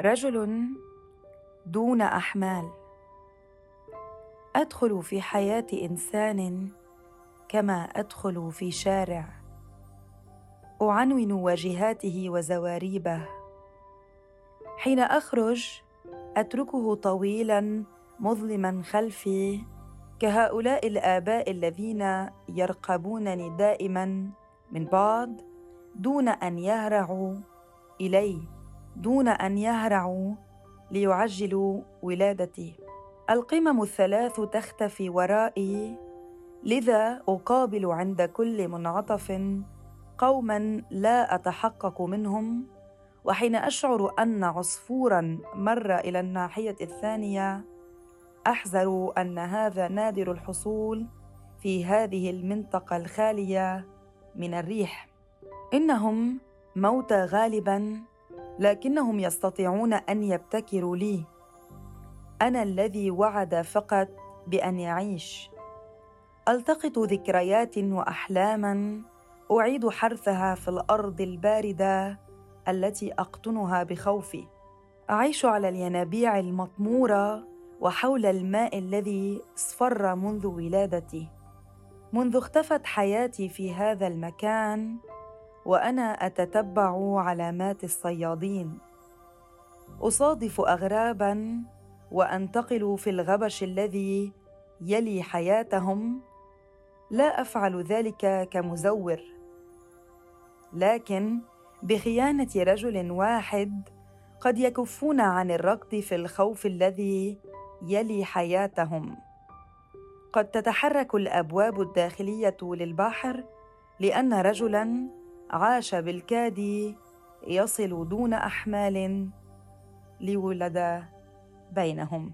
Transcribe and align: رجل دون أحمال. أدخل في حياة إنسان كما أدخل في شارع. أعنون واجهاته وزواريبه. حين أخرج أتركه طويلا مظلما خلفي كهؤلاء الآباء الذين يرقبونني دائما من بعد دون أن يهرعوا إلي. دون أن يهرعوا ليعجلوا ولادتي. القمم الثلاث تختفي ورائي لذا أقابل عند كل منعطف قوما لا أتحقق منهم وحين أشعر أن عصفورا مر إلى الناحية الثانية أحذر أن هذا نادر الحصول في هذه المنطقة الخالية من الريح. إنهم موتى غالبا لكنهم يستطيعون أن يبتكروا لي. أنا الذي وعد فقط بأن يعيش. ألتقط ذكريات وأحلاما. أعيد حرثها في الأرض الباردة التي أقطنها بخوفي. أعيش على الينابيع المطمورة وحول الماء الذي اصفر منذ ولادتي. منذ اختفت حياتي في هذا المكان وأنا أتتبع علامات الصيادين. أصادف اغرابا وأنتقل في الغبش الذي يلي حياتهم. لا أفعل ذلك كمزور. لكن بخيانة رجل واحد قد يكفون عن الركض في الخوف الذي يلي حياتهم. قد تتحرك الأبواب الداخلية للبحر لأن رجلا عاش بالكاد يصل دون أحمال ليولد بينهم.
رجل 0.00 0.66
دون 1.66 2.00
أحمال. 2.02 2.70
أدخل 4.56 5.02
في 5.02 5.22
حياة 5.22 5.66
إنسان 5.72 6.68
كما 7.48 7.82
أدخل 7.82 8.52
في 8.52 8.70
شارع. 8.70 9.28
أعنون 10.82 11.32
واجهاته 11.32 12.30
وزواريبه. 12.30 13.26
حين 14.78 14.98
أخرج 14.98 15.80
أتركه 16.36 16.94
طويلا 16.94 17.84
مظلما 18.20 18.82
خلفي 18.82 19.60
كهؤلاء 20.18 20.86
الآباء 20.86 21.50
الذين 21.50 22.30
يرقبونني 22.48 23.56
دائما 23.56 24.30
من 24.72 24.84
بعد 24.84 25.42
دون 25.94 26.28
أن 26.28 26.58
يهرعوا 26.58 27.34
إلي. 28.00 28.59
دون 29.00 29.28
أن 29.28 29.58
يهرعوا 29.58 30.34
ليعجلوا 30.90 31.80
ولادتي. 32.02 32.74
القمم 33.30 33.82
الثلاث 33.82 34.40
تختفي 34.40 35.08
ورائي 35.10 35.96
لذا 36.64 37.22
أقابل 37.28 37.86
عند 37.86 38.22
كل 38.22 38.68
منعطف 38.68 39.42
قوما 40.18 40.82
لا 40.90 41.34
أتحقق 41.34 42.02
منهم 42.02 42.66
وحين 43.24 43.56
أشعر 43.56 44.14
أن 44.18 44.44
عصفورا 44.44 45.38
مر 45.54 45.98
إلى 45.98 46.20
الناحية 46.20 46.76
الثانية 46.80 47.64
أحذر 48.46 49.12
أن 49.18 49.38
هذا 49.38 49.88
نادر 49.88 50.32
الحصول 50.32 51.06
في 51.62 51.84
هذه 51.84 52.30
المنطقة 52.30 52.96
الخالية 52.96 53.86
من 54.36 54.54
الريح. 54.54 55.08
إنهم 55.74 56.38
موتى 56.76 57.24
غالبا 57.24 58.09
لكنهم 58.60 59.20
يستطيعون 59.20 59.92
أن 59.92 60.22
يبتكروا 60.22 60.96
لي. 60.96 61.24
أنا 62.42 62.62
الذي 62.62 63.10
وعد 63.10 63.62
فقط 63.62 64.08
بأن 64.46 64.78
يعيش. 64.78 65.50
ألتقط 66.48 66.98
ذكريات 66.98 67.78
وأحلاما. 67.78 69.02
أعيد 69.52 69.88
حرثها 69.88 70.54
في 70.54 70.68
الأرض 70.68 71.20
الباردة 71.20 72.20
التي 72.68 73.12
أقطنها 73.12 73.82
بخوفي. 73.82 74.46
أعيش 75.10 75.44
على 75.44 75.68
الينابيع 75.68 76.38
المطمورة 76.38 77.44
وحول 77.80 78.26
الماء 78.26 78.78
الذي 78.78 79.42
اصفر 79.56 80.14
منذ 80.14 80.46
ولادتي. 80.46 81.28
منذ 82.12 82.36
اختفت 82.36 82.86
حياتي 82.86 83.48
في 83.48 83.74
هذا 83.74 84.06
المكان 84.06 84.96
وأنا 85.70 86.26
أتتبع 86.26 87.20
علامات 87.20 87.84
الصيادين. 87.84 88.78
أصادف 90.02 90.60
اغرابا 90.60 91.62
وأنتقل 92.12 92.98
في 92.98 93.10
الغبش 93.10 93.62
الذي 93.62 94.32
يلي 94.80 95.22
حياتهم. 95.22 96.20
لا 97.10 97.40
أفعل 97.40 97.82
ذلك 97.82 98.48
كمزور. 98.50 99.20
لكن 100.72 101.38
بخيانة 101.82 102.50
رجل 102.56 103.10
واحد 103.10 103.88
قد 104.40 104.58
يكفون 104.58 105.20
عن 105.20 105.50
الركض 105.50 106.00
في 106.00 106.14
الخوف 106.14 106.66
الذي 106.66 107.38
يلي 107.82 108.24
حياتهم. 108.24 109.16
قد 110.32 110.44
تتحرك 110.44 111.14
الأبواب 111.14 111.80
الداخلية 111.80 112.56
للبحر 112.62 113.44
لأن 114.00 114.34
رجلا 114.34 115.19
عاش 115.50 115.94
بالكاد 115.94 116.58
يصل 117.46 118.08
دون 118.08 118.32
أحمال 118.32 119.28
ليولد 120.20 121.04
بينهم. 121.72 122.32